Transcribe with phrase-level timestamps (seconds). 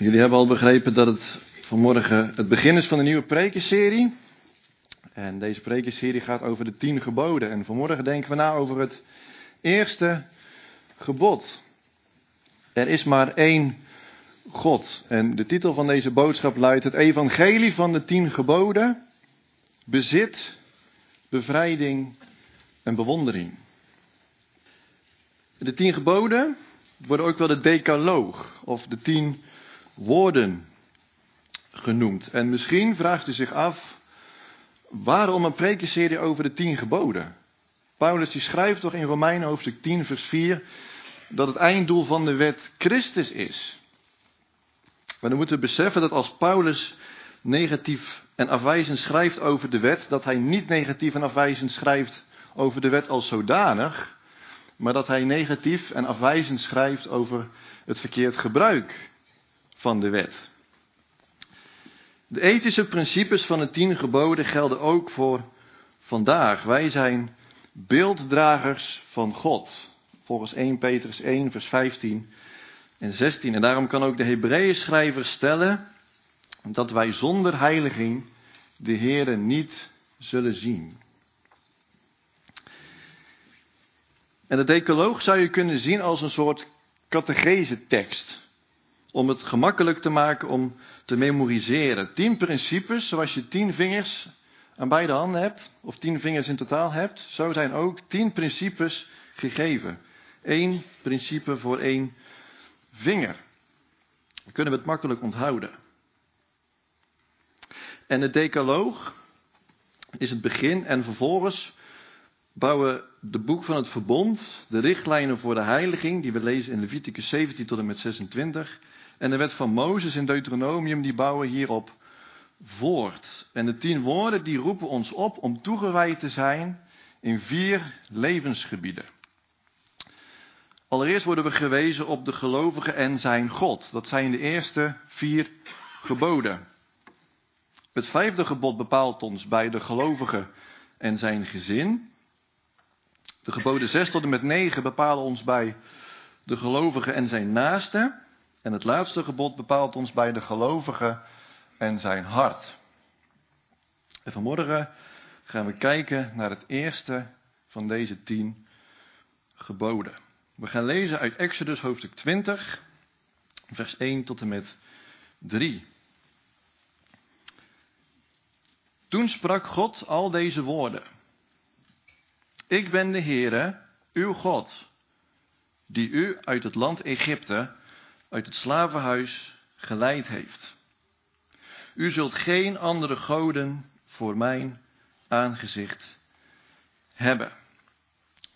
[0.00, 4.14] Jullie hebben al begrepen dat het vanmorgen het begin is van een nieuwe prekenserie.
[5.12, 7.50] En deze prekenserie gaat over de tien geboden.
[7.50, 9.02] En vanmorgen denken we na over het
[9.60, 10.22] eerste
[10.96, 11.62] gebod.
[12.72, 13.76] Er is maar één
[14.48, 15.04] God.
[15.08, 19.06] En de titel van deze boodschap luidt het evangelie van de tien geboden.
[19.84, 20.56] Bezit,
[21.28, 22.14] bevrijding
[22.82, 23.54] en bewondering.
[25.58, 26.56] De tien geboden
[26.96, 29.42] worden ook wel de decaloog of de tien
[30.00, 30.66] woorden
[31.70, 32.30] genoemd.
[32.30, 33.96] En misschien vraagt u zich af,
[34.88, 37.36] waarom een prekenserie over de tien geboden?
[37.96, 40.62] Paulus die schrijft toch in Romeinen hoofdstuk 10 vers 4
[41.28, 43.78] dat het einddoel van de wet Christus is.
[45.20, 46.94] Maar dan moeten we beseffen dat als Paulus
[47.40, 52.24] negatief en afwijzend schrijft over de wet, dat hij niet negatief en afwijzend schrijft
[52.54, 54.16] over de wet als zodanig,
[54.76, 57.48] maar dat hij negatief en afwijzend schrijft over
[57.84, 59.09] het verkeerd gebruik
[59.80, 60.50] van de wet.
[62.26, 65.44] De ethische principes van de tien geboden gelden ook voor
[66.00, 66.62] vandaag.
[66.62, 67.36] Wij zijn
[67.72, 69.88] beelddragers van God.
[70.24, 72.32] Volgens 1 Petrus 1, vers 15
[72.98, 73.54] en 16.
[73.54, 75.88] En daarom kan ook de Hebreeën schrijver stellen
[76.62, 78.24] dat wij zonder heiliging
[78.76, 80.98] de Heere niet zullen zien.
[84.46, 86.66] En de decaloog zou je kunnen zien als een soort
[87.08, 88.48] catechese tekst
[89.12, 92.14] om het gemakkelijk te maken om te memoriseren.
[92.14, 94.28] Tien principes, zoals je tien vingers
[94.76, 99.08] aan beide handen hebt, of tien vingers in totaal hebt, zo zijn ook tien principes
[99.34, 99.98] gegeven.
[100.42, 102.14] Eén principe voor één
[102.92, 103.36] vinger.
[104.44, 105.70] Dan kunnen we het makkelijk onthouden.
[108.06, 109.14] En de decaloog
[110.18, 111.74] is het begin en vervolgens
[112.52, 116.80] bouwen de boek van het verbond, de richtlijnen voor de heiliging, die we lezen in
[116.80, 118.78] Leviticus 17 tot en met 26,
[119.20, 121.92] en de wet van Mozes in Deuteronomium, die bouwen hierop
[122.64, 123.48] voort.
[123.52, 126.80] En de tien woorden die roepen ons op om toegewijd te zijn
[127.20, 129.04] in vier levensgebieden.
[130.88, 133.92] Allereerst worden we gewezen op de gelovige en zijn God.
[133.92, 135.50] Dat zijn de eerste vier
[136.02, 136.66] geboden.
[137.92, 140.46] Het vijfde gebod bepaalt ons bij de gelovige
[140.98, 142.10] en zijn gezin.
[143.42, 145.76] De geboden 6 tot en met 9 bepalen ons bij
[146.44, 148.28] de gelovige en zijn naaste.
[148.62, 151.20] En het laatste gebod bepaalt ons bij de gelovige
[151.78, 152.76] en zijn hart.
[154.22, 154.90] En vanmorgen
[155.44, 157.26] gaan we kijken naar het eerste
[157.66, 158.66] van deze tien
[159.54, 160.14] geboden.
[160.54, 162.82] We gaan lezen uit Exodus hoofdstuk 20,
[163.66, 164.76] vers 1 tot en met
[165.38, 165.86] 3.
[169.08, 171.02] Toen sprak God al deze woorden.
[172.66, 173.80] Ik ben de Heere,
[174.12, 174.88] uw God,
[175.86, 177.78] die u uit het land Egypte
[178.30, 180.76] uit het slavenhuis geleid heeft.
[181.94, 184.82] U zult geen andere goden voor mijn
[185.28, 186.18] aangezicht
[187.14, 187.52] hebben.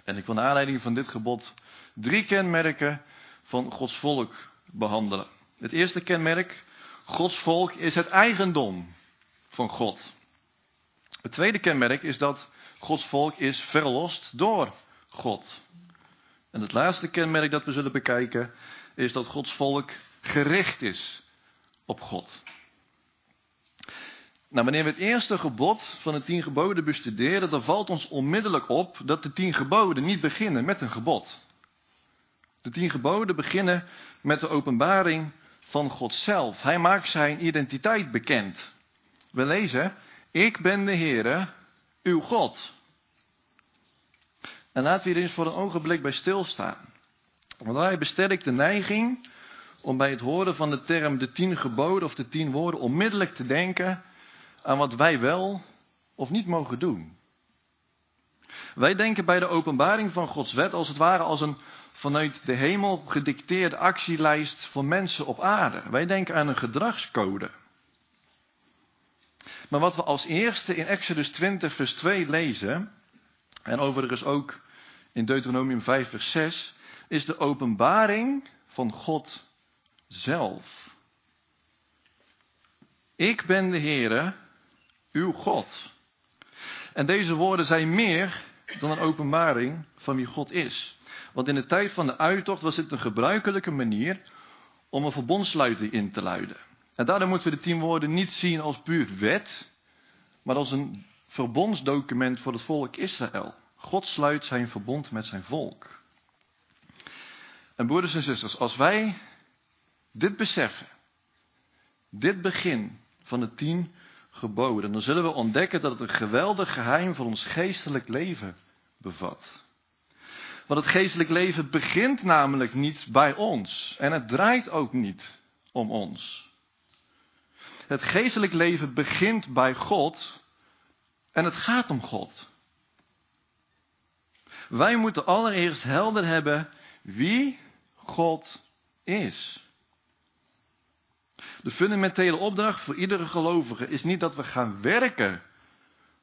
[0.04, 1.54] En ik wil naar aanleiding van dit gebod
[1.94, 3.02] drie kenmerken
[3.42, 4.34] van Gods volk
[4.66, 5.26] behandelen.
[5.58, 6.64] Het eerste kenmerk,
[7.04, 8.94] Gods volk is het eigendom
[9.48, 10.12] van God.
[11.22, 14.74] Het tweede kenmerk is dat Gods volk is verlost door
[15.08, 15.60] God.
[16.50, 18.54] En het laatste kenmerk dat we zullen bekijken
[18.94, 19.90] is dat Gods volk
[20.20, 21.22] gericht is
[21.84, 22.42] op God.
[24.48, 28.68] Nou, wanneer we het eerste gebod van de tien geboden bestuderen, dan valt ons onmiddellijk
[28.68, 31.40] op dat de tien geboden niet beginnen met een gebod.
[32.62, 33.84] De tien geboden beginnen
[34.20, 36.62] met de openbaring van God zelf.
[36.62, 38.72] Hij maakt zijn identiteit bekend.
[39.30, 39.94] We lezen,
[40.30, 41.48] ik ben de Heere,
[42.02, 42.72] uw God.
[44.72, 46.93] En laten we hier eens voor een ogenblik bij stilstaan.
[47.58, 49.28] Want hij besterkt de neiging
[49.80, 53.34] om bij het horen van de term de tien geboden of de tien woorden onmiddellijk
[53.34, 54.02] te denken
[54.62, 55.62] aan wat wij wel
[56.14, 57.16] of niet mogen doen.
[58.74, 61.56] Wij denken bij de openbaring van Gods wet als het ware als een
[61.92, 65.82] vanuit de hemel gedicteerde actielijst voor mensen op aarde.
[65.90, 67.50] Wij denken aan een gedragscode.
[69.68, 72.92] Maar wat we als eerste in Exodus 20, vers 2 lezen,
[73.62, 74.60] en overigens ook
[75.12, 76.74] in Deuteronomium 5, vers 6,
[77.14, 79.46] is de openbaring van God
[80.08, 80.94] zelf.
[83.16, 84.34] Ik ben de Heere,
[85.12, 85.92] uw God.
[86.92, 88.42] En deze woorden zijn meer
[88.80, 90.98] dan een openbaring van wie God is.
[91.32, 94.20] Want in de tijd van de uittocht was dit een gebruikelijke manier
[94.88, 96.56] om een verbondsluiting in te luiden.
[96.94, 99.70] En daarom moeten we de tien woorden niet zien als puur wet,
[100.42, 103.54] maar als een verbondsdocument voor het volk Israël.
[103.74, 106.02] God sluit zijn verbond met zijn volk.
[107.74, 109.18] En broeders en zusters, als wij
[110.12, 110.86] dit beseffen,
[112.10, 113.94] dit begin van de tien
[114.30, 118.56] geboden, dan zullen we ontdekken dat het een geweldig geheim van ons geestelijk leven
[118.98, 119.64] bevat.
[120.66, 123.96] Want het geestelijk leven begint namelijk niet bij ons.
[123.98, 125.40] En het draait ook niet
[125.72, 126.52] om ons.
[127.86, 130.42] Het geestelijk leven begint bij God.
[131.32, 132.48] En het gaat om God.
[134.68, 136.68] Wij moeten allereerst helder hebben
[137.04, 137.58] wie
[137.94, 138.62] God
[139.04, 139.68] is.
[141.62, 145.42] De fundamentele opdracht voor iedere gelovige is niet dat we gaan werken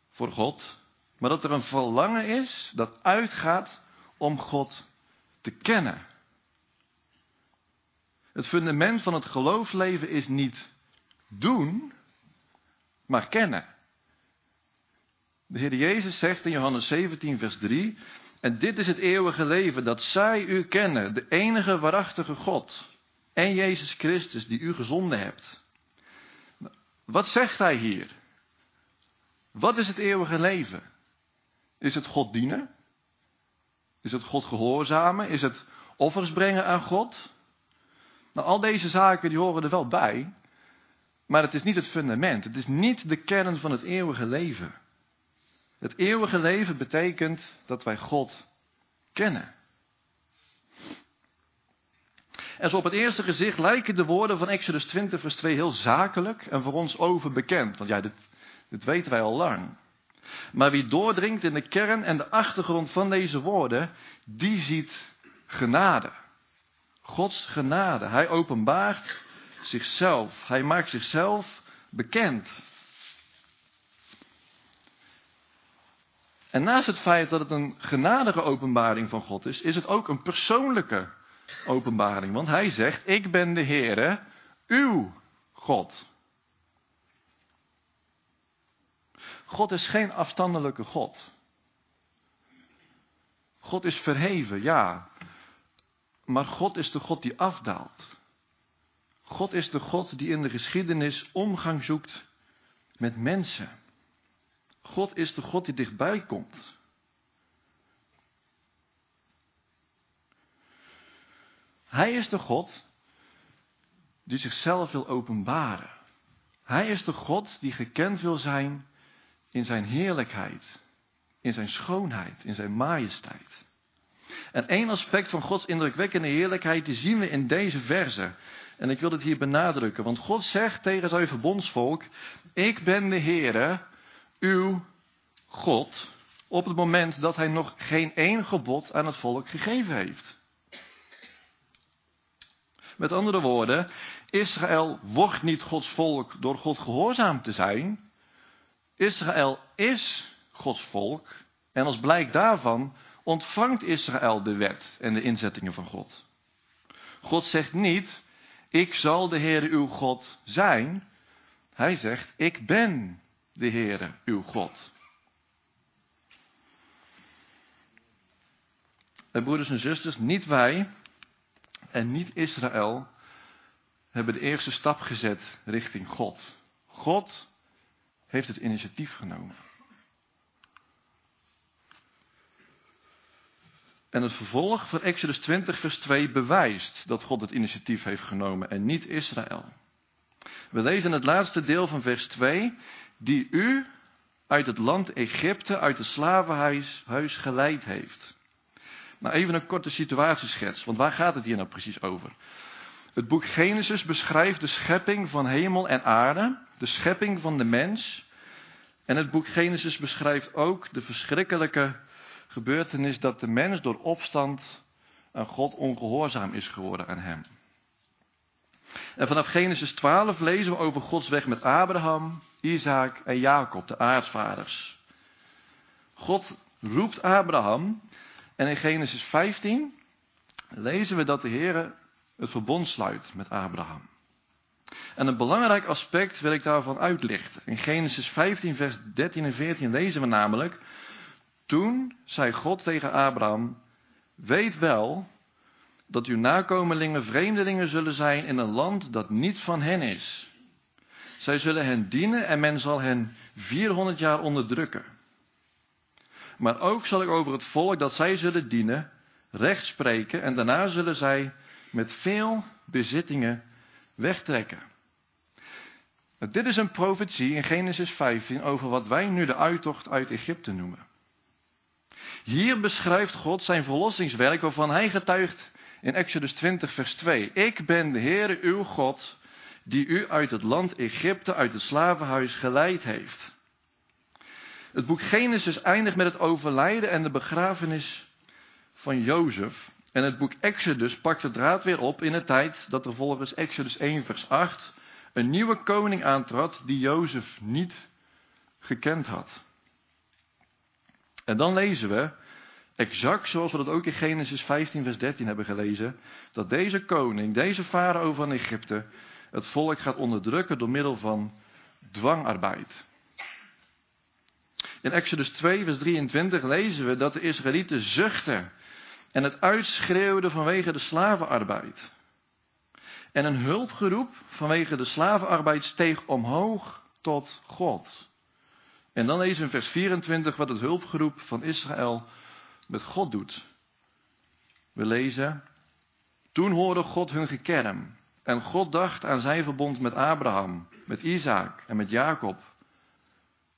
[0.09, 0.79] voor God,
[1.17, 3.81] maar dat er een verlangen is dat uitgaat
[4.17, 4.87] om God
[5.41, 6.05] te kennen.
[8.33, 10.69] Het fundament van het geloofsleven is niet
[11.27, 11.93] doen,
[13.05, 13.65] maar kennen.
[15.45, 17.97] De Heer Jezus zegt in Johannes 17, vers 3:
[18.41, 22.89] En dit is het eeuwige leven, dat zij u kennen, de enige waarachtige God
[23.33, 25.65] en Jezus Christus die u gezonden hebt.
[27.05, 28.15] Wat zegt hij hier?
[29.51, 30.83] Wat is het eeuwige leven?
[31.77, 32.69] Is het God dienen?
[34.01, 35.29] Is het God gehoorzamen?
[35.29, 35.65] Is het
[35.95, 37.33] offers brengen aan God?
[38.31, 40.33] Nou, al deze zaken die horen er wel bij,
[41.25, 42.43] maar het is niet het fundament.
[42.43, 44.80] Het is niet de kern van het eeuwige leven.
[45.81, 48.47] Het eeuwige leven betekent dat wij God
[49.13, 49.53] kennen.
[52.57, 55.71] En zo op het eerste gezicht lijken de woorden van Exodus 20, vers 2 heel
[55.71, 57.77] zakelijk en voor ons overbekend.
[57.77, 58.13] Want ja, dit,
[58.69, 59.77] dit weten wij al lang.
[60.51, 63.91] Maar wie doordringt in de kern en de achtergrond van deze woorden,
[64.25, 64.99] die ziet
[65.45, 66.11] genade.
[67.01, 68.05] Gods genade.
[68.05, 69.19] Hij openbaart
[69.61, 70.47] zichzelf.
[70.47, 72.63] Hij maakt zichzelf bekend.
[76.51, 80.07] En naast het feit dat het een genadige openbaring van God is, is het ook
[80.07, 81.09] een persoonlijke
[81.65, 82.33] openbaring.
[82.33, 84.19] Want hij zegt, ik ben de Heere,
[84.67, 85.13] uw
[85.51, 86.05] God.
[89.45, 91.31] God is geen afstandelijke God.
[93.59, 95.09] God is verheven, ja.
[96.25, 98.19] Maar God is de God die afdaalt.
[99.21, 102.25] God is de God die in de geschiedenis omgang zoekt
[102.97, 103.80] met mensen.
[104.91, 106.79] God is de God die dichtbij komt.
[111.85, 112.85] Hij is de God
[114.23, 115.89] die zichzelf wil openbaren.
[116.63, 118.85] Hij is de God die gekend wil zijn
[119.49, 120.79] in zijn heerlijkheid,
[121.41, 123.65] in zijn schoonheid, in zijn majesteit.
[124.51, 128.31] En één aspect van Gods indrukwekkende heerlijkheid, die zien we in deze verse.
[128.77, 132.03] En ik wil het hier benadrukken, want God zegt tegen zijn verbondsvolk,
[132.53, 133.79] ik ben de Heere,
[134.41, 134.85] uw
[135.45, 136.09] God,
[136.47, 140.39] op het moment dat hij nog geen één gebod aan het volk gegeven heeft.
[142.97, 143.89] Met andere woorden,
[144.29, 148.11] Israël wordt niet Gods volk door God gehoorzaam te zijn,
[148.95, 151.35] Israël is Gods volk
[151.71, 156.25] en als blijk daarvan ontvangt Israël de wet en de inzettingen van God.
[157.21, 158.21] God zegt niet,
[158.69, 161.07] ik zal de Heere uw God zijn.
[161.73, 163.21] Hij zegt, ik ben
[163.61, 164.91] de Heere uw God.
[169.31, 170.89] En broeders en zusters, niet wij
[171.91, 173.07] en niet Israël
[174.09, 176.57] hebben de eerste stap gezet richting God.
[176.85, 177.47] God
[178.27, 179.55] heeft het initiatief genomen.
[184.09, 188.69] En het vervolg van Exodus 20, vers 2 bewijst dat God het initiatief heeft genomen
[188.69, 189.73] en niet Israël.
[190.69, 192.77] We lezen het laatste deel van vers 2,
[193.23, 193.85] die u
[194.47, 198.37] uit het land Egypte, uit het slavenhuis huis geleid heeft.
[199.17, 202.31] Nou, even een korte situatieschets, want waar gaat het hier nou precies over?
[203.13, 208.29] Het boek Genesis beschrijft de schepping van hemel en aarde, de schepping van de mens.
[209.05, 211.95] En het boek Genesis beschrijft ook de verschrikkelijke
[212.47, 214.83] gebeurtenis dat de mens door opstand
[215.31, 217.43] aan God ongehoorzaam is geworden aan hem.
[219.15, 223.99] En vanaf Genesis 12 lezen we over Gods weg met Abraham, Isaac en Jacob, de
[223.99, 224.99] aartsvaders.
[226.13, 228.01] God roept Abraham
[228.55, 229.93] en in Genesis 15
[230.69, 231.93] lezen we dat de Heer
[232.37, 234.01] het verbond sluit met Abraham.
[235.15, 237.61] En een belangrijk aspect wil ik daarvan uitlichten.
[237.65, 240.79] In Genesis 15, vers 13 en 14 lezen we namelijk.
[241.65, 243.81] Toen zei God tegen Abraham:
[244.35, 245.27] Weet wel
[246.11, 250.51] dat uw nakomelingen vreemdelingen zullen zijn in een land dat niet van hen is.
[251.37, 255.03] Zij zullen hen dienen en men zal hen 400 jaar onderdrukken.
[256.57, 259.09] Maar ook zal ik over het volk dat zij zullen dienen
[259.49, 261.53] recht spreken en daarna zullen zij
[261.89, 263.63] met veel bezittingen
[264.15, 264.79] wegtrekken.
[266.39, 270.71] Dit is een profetie in Genesis 15 over wat wij nu de uittocht uit Egypte
[270.71, 271.07] noemen.
[272.43, 275.71] Hier beschrijft God zijn verlossingswerk waarvan hij getuigt
[276.01, 277.51] in Exodus 20 vers 2.
[277.53, 279.39] Ik ben de Heere uw God
[279.83, 283.55] die u uit het land Egypte, uit het slavenhuis geleid heeft.
[284.91, 288.29] Het boek Genesis eindigt met het overlijden en de begrafenis
[288.93, 289.91] van Jozef.
[290.11, 293.53] En het boek Exodus pakt de draad weer op in de tijd dat er volgens
[293.53, 294.93] Exodus 1 vers 8
[295.33, 298.09] een nieuwe koning aantrad die Jozef niet
[298.79, 299.61] gekend had.
[301.45, 302.29] En dan lezen we,
[302.95, 306.19] exact zoals we dat ook in Genesis 15 vers 13 hebben gelezen,
[306.51, 309.05] dat deze koning, deze farao van Egypte,
[309.51, 311.53] het volk gaat onderdrukken door middel van
[312.11, 313.05] dwangarbeid.
[315.01, 318.71] In Exodus 2, vers 23 lezen we dat de Israëlieten zuchten
[319.31, 322.11] en het uitschreeuwden vanwege de slavenarbeid.
[323.31, 328.29] En een hulpgeroep vanwege de slavenarbeid steeg omhoog tot God.
[329.13, 332.25] En dan lezen we in vers 24 wat het hulpgeroep van Israël
[332.91, 333.65] met God doet.
[334.93, 335.63] We lezen,
[336.51, 338.15] toen hoorde God hun gekerm.
[338.43, 342.57] En God dacht aan zijn verbond met Abraham, met Isaac en met Jacob.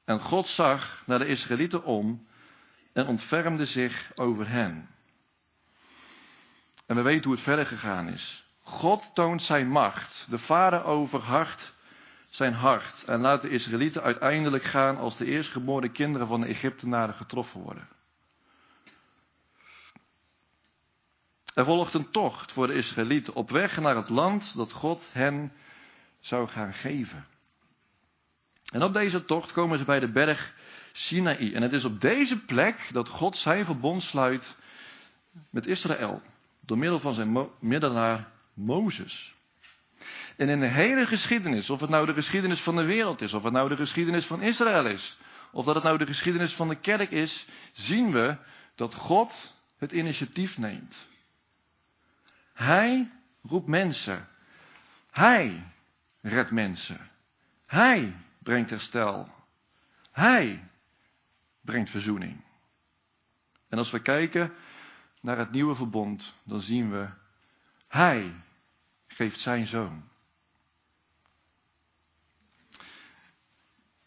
[0.06, 2.28] En God zag naar de Israëlieten om
[2.94, 4.90] en ontfermde zich over hen.
[6.86, 8.46] En we weten hoe het verder gegaan is.
[8.62, 10.28] God toont zijn macht.
[10.30, 11.74] De vader overhart
[12.30, 17.16] zijn hart en laat de Israëlieten uiteindelijk gaan als de eerstgeboren kinderen van de Egyptenaren
[17.16, 17.88] getroffen worden.
[21.54, 25.54] Er volgt een tocht voor de Israëlieten op weg naar het land dat God hen
[26.20, 27.26] zou gaan geven.
[28.72, 30.54] En op deze tocht komen ze bij de berg
[30.92, 31.54] Sinaï.
[31.54, 34.56] En het is op deze plek dat God zijn verbond sluit
[35.50, 36.22] met Israël.
[36.62, 39.34] Door middel van zijn middelaar Mozes.
[40.38, 43.44] En in de hele geschiedenis, of het nou de geschiedenis van de wereld is, of
[43.44, 45.18] het nou de geschiedenis van Israël is,
[45.52, 48.38] of dat het nou de geschiedenis van de kerk is, zien we
[48.76, 51.12] dat God het initiatief neemt.
[52.54, 54.28] Hij roept mensen.
[55.12, 55.72] Hij
[56.22, 57.10] redt mensen.
[57.66, 59.30] Hij brengt herstel.
[60.12, 60.70] Hij
[61.62, 62.44] brengt verzoening.
[63.70, 64.54] En als we kijken
[65.22, 67.10] naar het nieuwe verbond, dan zien we,
[67.88, 68.36] Hij
[69.08, 70.04] geeft zijn zoon.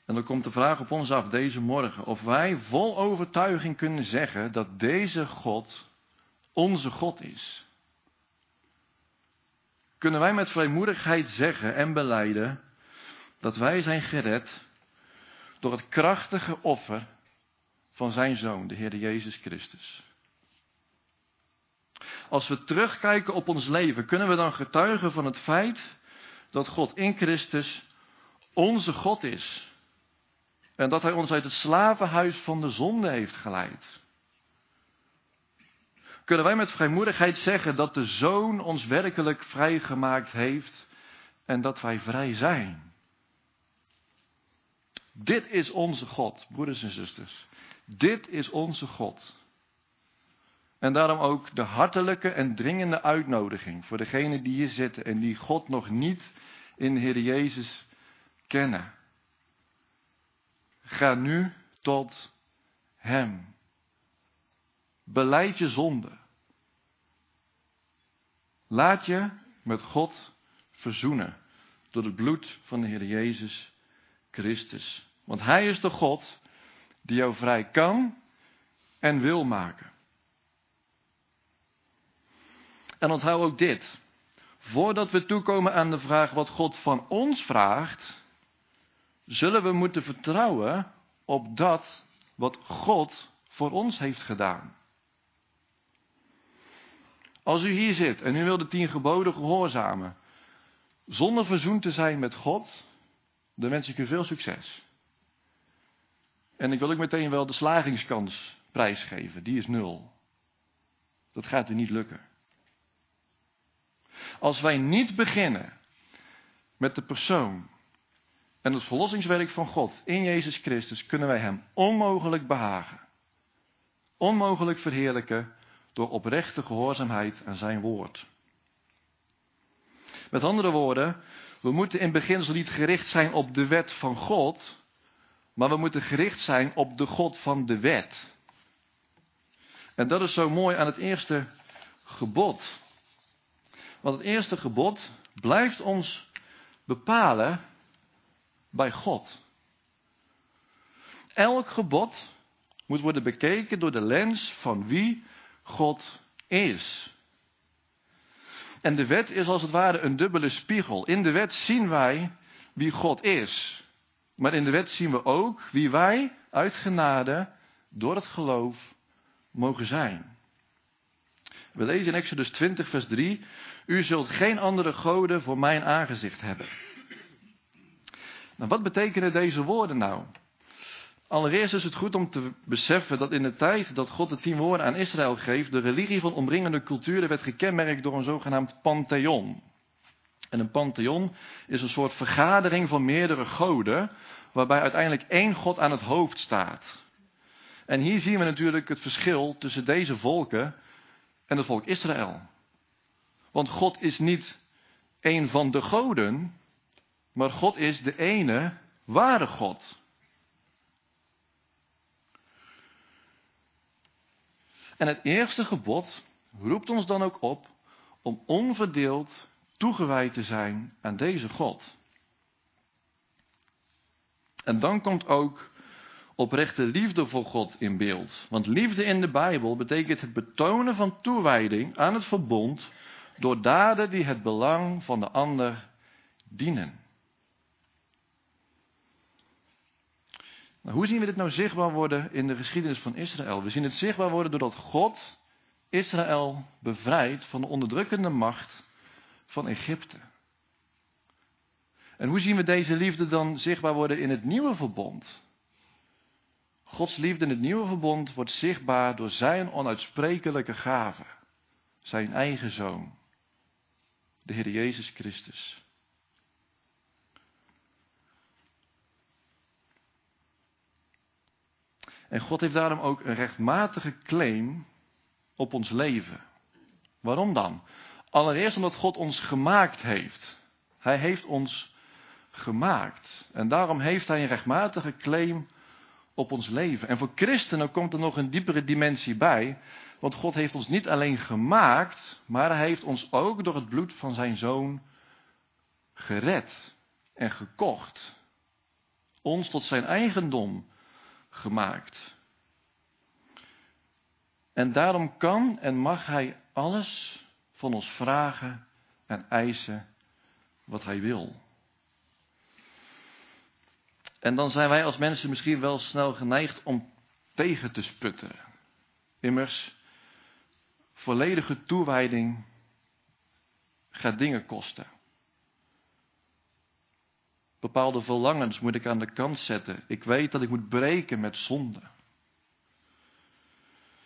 [0.04, 4.04] En dan komt de vraag op ons af deze morgen of wij vol overtuiging kunnen
[4.04, 5.90] zeggen dat deze God
[6.52, 7.65] onze God is
[9.98, 12.60] kunnen wij met vrijmoedigheid zeggen en beleiden
[13.40, 14.64] dat wij zijn gered
[15.60, 17.06] door het krachtige offer
[17.90, 20.04] van zijn Zoon, de Heer Jezus Christus.
[22.28, 25.96] Als we terugkijken op ons leven, kunnen we dan getuigen van het feit
[26.50, 27.86] dat God in Christus
[28.52, 29.72] onze God is.
[30.76, 34.04] En dat Hij ons uit het slavenhuis van de zonde heeft geleid
[36.26, 40.86] kunnen wij met vrijmoedigheid zeggen dat de Zoon ons werkelijk vrijgemaakt heeft
[41.44, 42.92] en dat wij vrij zijn.
[45.12, 47.46] Dit is onze God, broeders en zusters.
[47.84, 49.44] Dit is onze God.
[50.78, 55.36] En daarom ook de hartelijke en dringende uitnodiging voor degenen die hier zitten en die
[55.36, 56.32] God nog niet
[56.76, 57.86] in de Heer Jezus
[58.46, 58.92] kennen.
[60.80, 62.32] Ga nu tot
[62.96, 63.55] Hem.
[65.08, 66.10] Beleid je zonde.
[68.66, 69.30] Laat je
[69.62, 70.32] met God
[70.70, 71.36] verzoenen
[71.90, 73.72] door het bloed van de Heer Jezus
[74.30, 75.08] Christus.
[75.24, 76.40] Want Hij is de God
[77.02, 78.22] die jou vrij kan
[78.98, 79.90] en wil maken.
[82.98, 83.98] En onthoud ook dit.
[84.58, 88.22] Voordat we toekomen aan de vraag wat God van ons vraagt,
[89.26, 90.92] zullen we moeten vertrouwen
[91.24, 94.76] op dat wat God voor ons heeft gedaan.
[97.46, 100.16] Als u hier zit en u wil de tien geboden gehoorzamen,
[101.06, 102.84] zonder verzoend te zijn met God,
[103.54, 104.82] dan wens ik u veel succes.
[106.56, 110.12] En ik wil ook meteen wel de slagingskans prijsgeven, die is nul.
[111.32, 112.20] Dat gaat u niet lukken.
[114.38, 115.72] Als wij niet beginnen
[116.76, 117.68] met de persoon
[118.60, 123.00] en het verlossingswerk van God in Jezus Christus, kunnen wij Hem onmogelijk behagen,
[124.16, 125.54] onmogelijk verheerlijken
[125.96, 128.26] door oprechte gehoorzaamheid aan zijn woord.
[130.30, 131.22] Met andere woorden,
[131.60, 134.82] we moeten in beginsel niet gericht zijn op de wet van God,
[135.54, 138.34] maar we moeten gericht zijn op de God van de wet.
[139.94, 141.46] En dat is zo mooi aan het eerste
[142.04, 142.80] gebod.
[144.00, 145.10] Want het eerste gebod
[145.40, 146.30] blijft ons
[146.84, 147.60] bepalen
[148.70, 149.42] bij God.
[151.34, 152.28] Elk gebod
[152.86, 155.24] moet worden bekeken door de lens van wie
[155.66, 157.14] God is.
[158.80, 161.04] En de wet is als het ware een dubbele spiegel.
[161.04, 162.30] In de wet zien wij
[162.72, 163.84] wie God is.
[164.34, 167.48] Maar in de wet zien we ook wie wij uit genade
[167.88, 168.94] door het geloof
[169.50, 170.36] mogen zijn.
[171.72, 173.44] We lezen in Exodus 20, vers 3:
[173.86, 176.66] U zult geen andere goden voor mijn aangezicht hebben.
[178.56, 180.22] Nou, wat betekenen deze woorden nou?
[181.28, 184.56] Allereerst is het goed om te beseffen dat in de tijd dat God de tien
[184.56, 189.62] woorden aan Israël geeft, de religie van omringende culturen werd gekenmerkt door een zogenaamd pantheon.
[190.50, 191.34] En een pantheon
[191.66, 194.10] is een soort vergadering van meerdere goden,
[194.52, 197.04] waarbij uiteindelijk één God aan het hoofd staat.
[197.86, 200.74] En hier zien we natuurlijk het verschil tussen deze volken
[201.46, 202.40] en het volk Israël.
[203.52, 204.60] Want God is niet
[205.20, 206.56] een van de goden,
[207.32, 208.72] maar God is de ene
[209.04, 210.04] ware God.
[214.96, 216.22] En het eerste gebod
[216.60, 217.66] roept ons dan ook op
[218.22, 221.96] om onverdeeld toegewijd te zijn aan deze God.
[224.64, 225.70] En dan komt ook
[226.34, 228.46] oprechte liefde voor God in beeld.
[228.50, 232.90] Want liefde in de Bijbel betekent het betonen van toewijding aan het verbond
[233.36, 235.88] door daden die het belang van de ander
[236.44, 237.05] dienen.
[240.86, 243.62] Nou, hoe zien we dit nou zichtbaar worden in de geschiedenis van Israël?
[243.62, 245.38] We zien het zichtbaar worden doordat God
[245.88, 248.84] Israël bevrijdt van de onderdrukkende macht
[249.46, 250.16] van Egypte.
[252.16, 255.42] En hoe zien we deze liefde dan zichtbaar worden in het nieuwe verbond?
[256.82, 261.24] Gods liefde in het nieuwe verbond wordt zichtbaar door zijn onuitsprekelijke gave,
[262.00, 263.14] zijn eigen zoon,
[264.42, 265.85] de Heer Jezus Christus.
[272.28, 274.86] En God heeft daarom ook een rechtmatige claim
[275.56, 276.40] op ons leven.
[277.20, 277.82] Waarom dan?
[278.30, 280.58] Allereerst omdat God ons gemaakt heeft.
[280.98, 281.94] Hij heeft ons
[282.50, 283.48] gemaakt.
[283.52, 285.66] En daarom heeft hij een rechtmatige claim
[286.34, 287.08] op ons leven.
[287.08, 289.78] En voor christenen komt er nog een diepere dimensie bij.
[290.18, 294.12] Want God heeft ons niet alleen gemaakt, maar hij heeft ons ook door het bloed
[294.12, 295.02] van zijn zoon
[296.12, 296.94] gered
[297.34, 298.34] en gekocht.
[299.42, 300.86] Ons tot zijn eigendom
[301.56, 302.36] gemaakt.
[304.72, 307.40] En daarom kan en mag hij alles
[307.72, 308.86] van ons vragen
[309.26, 310.14] en eisen
[310.84, 311.64] wat hij wil.
[314.40, 317.12] En dan zijn wij als mensen misschien wel snel geneigd om
[317.54, 318.50] tegen te sputten.
[319.40, 319.96] Immers,
[321.12, 322.64] volledige toewijding
[324.10, 325.06] gaat dingen kosten.
[327.86, 330.02] Bepaalde verlangens moet ik aan de kant zetten.
[330.06, 332.00] Ik weet dat ik moet breken met zonde.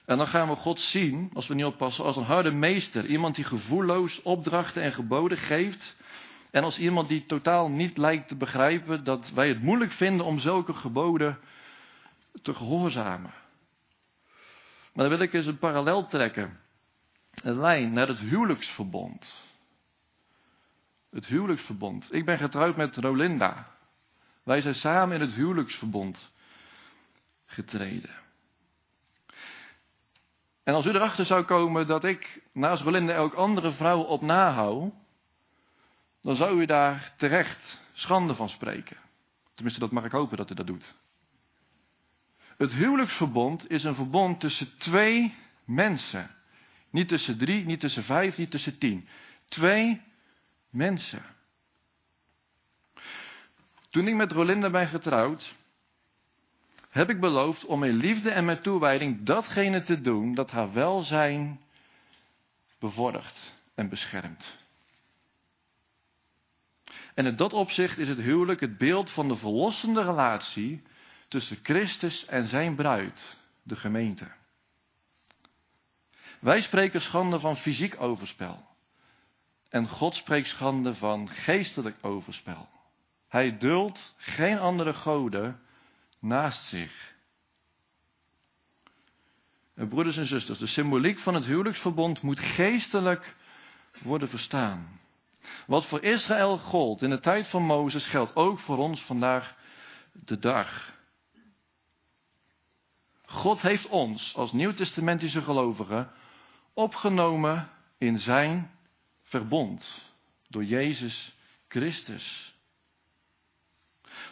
[0.05, 3.07] En dan gaan we God zien, als we niet oppassen, als een harde meester.
[3.07, 5.97] Iemand die gevoelloos opdrachten en geboden geeft.
[6.51, 10.39] En als iemand die totaal niet lijkt te begrijpen dat wij het moeilijk vinden om
[10.39, 11.39] zulke geboden
[12.43, 13.35] te gehoorzamen.
[14.93, 16.61] Maar dan wil ik eens een parallel trekken.
[17.43, 19.50] Een lijn naar het huwelijksverbond.
[21.11, 22.15] Het huwelijksverbond.
[22.15, 23.71] Ik ben getrouwd met Rolinda.
[24.43, 26.31] Wij zijn samen in het huwelijksverbond
[27.47, 28.11] getreden.
[30.63, 34.93] En als u erachter zou komen dat ik naast Rolinda ook andere vrouwen op nahoud,
[36.21, 38.97] dan zou u daar terecht schande van spreken.
[39.55, 40.95] Tenminste, dat mag ik hopen dat u dat doet.
[42.57, 46.31] Het huwelijksverbond is een verbond tussen twee mensen.
[46.91, 49.09] Niet tussen drie, niet tussen vijf, niet tussen tien.
[49.49, 50.03] Twee
[50.71, 51.23] mensen.
[53.91, 55.55] Toen ik met Rolinda ben getrouwd,
[56.91, 61.61] heb ik beloofd om in liefde en met toewijding datgene te doen dat haar welzijn
[62.79, 64.59] bevordert en beschermt.
[67.15, 70.83] En in dat opzicht is het huwelijk het beeld van de verlossende relatie
[71.29, 74.31] tussen Christus en zijn bruid, de gemeente.
[76.41, 78.70] Wij spreken schande van fysiek overspel.
[79.71, 82.69] En God spreekt schande van geestelijk overspel.
[83.29, 85.61] Hij duldt geen andere goden
[86.19, 87.15] naast zich.
[89.75, 93.37] Broeders en zusters, de symboliek van het huwelijksverbond moet geestelijk
[94.03, 95.01] worden verstaan.
[95.67, 99.55] Wat voor Israël gold in de tijd van Mozes geldt ook voor ons vandaag
[100.13, 100.93] de dag.
[103.25, 106.11] God heeft ons als nieuwtestamentische gelovigen
[106.75, 108.71] opgenomen in zijn
[109.31, 110.03] verbond
[110.49, 111.35] door Jezus
[111.69, 112.55] Christus.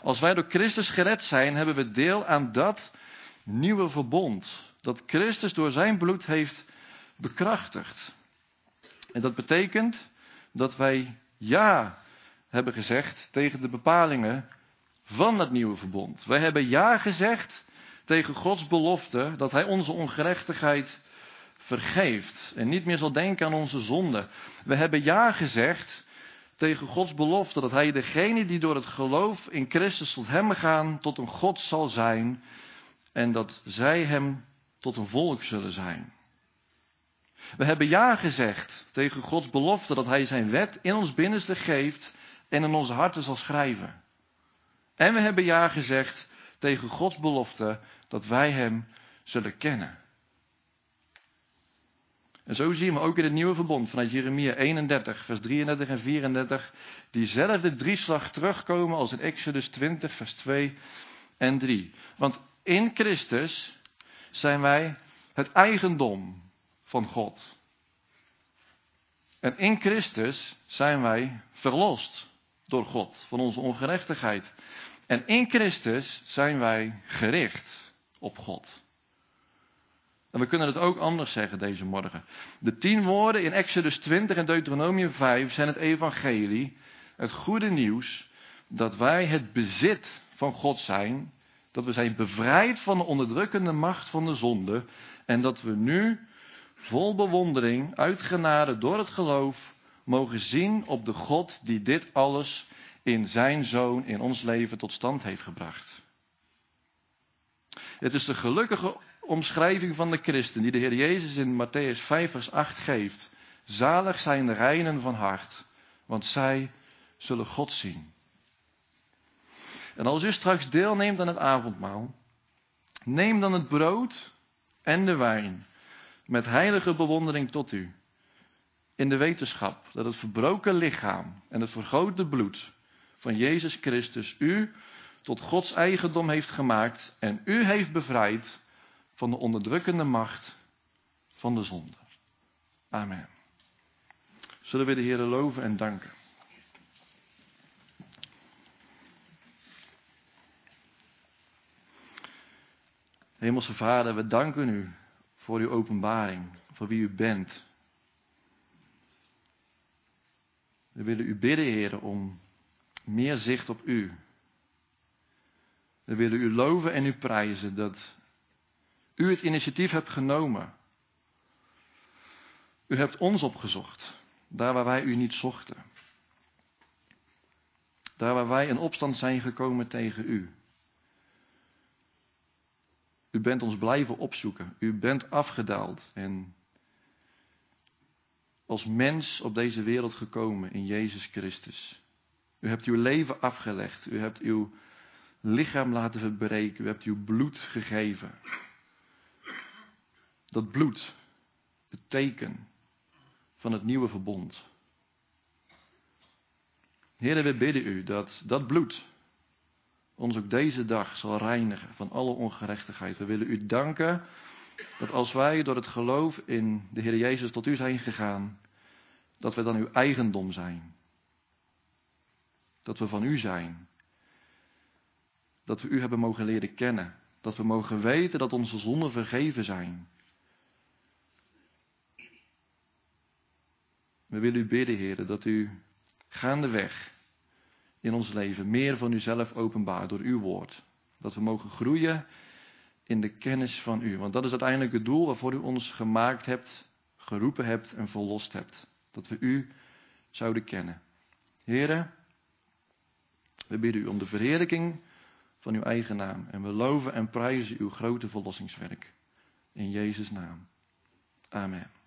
[0.03, 2.91] Als wij door Christus gered zijn, hebben we deel aan dat
[3.43, 4.73] nieuwe verbond.
[4.81, 6.65] Dat Christus door zijn bloed heeft
[7.17, 8.15] bekrachtigd.
[9.13, 10.11] En dat betekent
[10.53, 11.99] dat wij ja
[12.49, 14.49] hebben gezegd tegen de bepalingen
[15.05, 16.25] van het nieuwe verbond.
[16.25, 17.65] Wij hebben ja gezegd
[18.05, 21.01] tegen Gods belofte dat Hij onze ongerechtigheid
[21.69, 24.29] vergeeft en niet meer zal denken aan onze zonde.
[24.65, 26.07] We hebben ja gezegd
[26.57, 30.99] tegen Gods belofte dat Hij degene die door het geloof in Christus tot Hem gaan,
[31.01, 32.43] tot een God zal zijn
[33.13, 34.45] en dat zij Hem
[34.79, 36.13] tot een volk zullen zijn.
[37.57, 42.15] We hebben ja gezegd tegen Gods belofte dat Hij Zijn wet in ons binnenste geeft
[42.49, 44.03] en in onze harten zal schrijven.
[44.95, 46.29] En we hebben ja gezegd
[46.59, 48.89] tegen Gods belofte dat wij Hem
[49.25, 49.99] zullen kennen.
[52.49, 56.01] En zo zien we ook in het nieuwe verbond vanuit Jeremia 31, vers 33 en
[56.01, 56.73] 34,
[57.11, 60.79] diezelfde drieslag terugkomen als in Exodus 20, vers 2
[61.37, 61.93] en 3.
[62.17, 63.79] Want in Christus
[64.31, 64.97] zijn wij
[65.33, 66.43] het eigendom
[66.85, 67.57] van God.
[69.41, 72.31] En in Christus zijn wij verlost
[72.67, 74.55] door God van onze ongerechtigheid.
[75.07, 78.83] En in Christus zijn wij gericht op God.
[80.39, 82.25] We kunnen het ook anders zeggen deze morgen.
[82.61, 86.77] De tien woorden in Exodus 20 en Deuteronomium 5 zijn het evangelie,
[87.17, 88.31] het goede nieuws,
[88.69, 91.33] dat wij het bezit van God zijn,
[91.71, 94.85] dat we zijn bevrijd van de onderdrukkende macht van de zonde
[95.27, 96.21] en dat we nu
[96.75, 99.75] vol bewondering, uit genade door het geloof,
[100.05, 102.69] mogen zien op de God die dit alles
[103.03, 106.03] in zijn zoon in ons leven tot stand heeft gebracht.
[107.99, 108.97] Het is de gelukkige
[109.29, 113.31] omschrijving van de christen die de Heer Jezus in Matthäus 5 vers 8 geeft.
[113.65, 115.67] Zalig zijn de reinen van hart,
[116.07, 116.71] want zij
[117.17, 118.13] zullen God zien.
[119.97, 122.15] En als u straks deelneemt aan het avondmaal,
[123.05, 124.35] neem dan het brood
[124.83, 125.67] en de wijn
[126.25, 127.95] met heilige bewondering tot u.
[128.95, 132.73] In de wetenschap dat het verbroken lichaam en het vergrote bloed
[133.19, 134.73] van Jezus Christus u
[135.23, 138.61] tot Gods eigendom heeft gemaakt en u heeft bevrijd
[139.19, 140.57] van de onderdrukkende macht
[141.35, 141.97] van de zonde.
[142.89, 143.29] Amen.
[144.61, 146.11] Zullen we de Heer loven en danken?
[153.37, 154.91] Hemelse Vader, we danken u
[155.35, 157.65] voor uw openbaring, voor wie u bent.
[160.93, 162.41] We willen u bidden, Heer, om
[163.05, 164.13] meer zicht op u.
[166.05, 168.17] We willen u loven en u prijzen dat
[169.19, 170.75] u het initiatief hebt genomen.
[172.87, 174.15] U hebt ons opgezocht,
[174.49, 175.77] daar waar wij u niet zochten.
[178.17, 180.51] Daar waar wij in opstand zijn gekomen tegen u.
[183.31, 184.77] U bent ons blijven opzoeken.
[184.79, 186.55] U bent afgedaald en
[188.67, 192.03] als mens op deze wereld gekomen in Jezus Christus.
[192.61, 194.07] U hebt uw leven afgelegd.
[194.07, 194.73] U hebt uw
[195.41, 196.85] lichaam laten verbreken.
[196.85, 198.31] U hebt uw bloed gegeven.
[200.51, 201.15] Dat bloed,
[201.89, 202.69] het teken
[203.57, 204.65] van het nieuwe verbond.
[207.17, 209.07] Heren, we bidden u dat dat bloed
[210.15, 213.19] ons ook deze dag zal reinigen van alle ongerechtigheid.
[213.19, 214.25] We willen u danken
[214.99, 218.59] dat als wij door het geloof in de Heer Jezus tot u zijn gegaan,
[219.39, 220.95] dat we dan uw eigendom zijn.
[222.83, 223.89] Dat we van u zijn.
[225.65, 227.15] Dat we u hebben mogen leren kennen.
[227.41, 230.09] Dat we mogen weten dat onze zonden vergeven zijn.
[234.29, 235.71] We willen u bidden, Heer, dat u
[236.29, 237.13] gaandeweg
[238.01, 240.85] in ons leven meer van uzelf openbaart door uw woord.
[241.19, 242.27] Dat we mogen groeien
[243.05, 244.19] in de kennis van u.
[244.19, 248.53] Want dat is uiteindelijk het doel waarvoor u ons gemaakt hebt, geroepen hebt en verlost
[248.53, 248.87] hebt.
[249.11, 249.69] Dat we u
[250.31, 251.01] zouden kennen.
[251.65, 252.11] Heren,
[253.69, 255.01] we bidden u om de verheerlijking
[255.59, 256.47] van uw eigen naam.
[256.51, 259.13] En we loven en prijzen uw grote verlossingswerk.
[259.73, 260.67] In Jezus' naam.
[261.49, 261.98] Amen.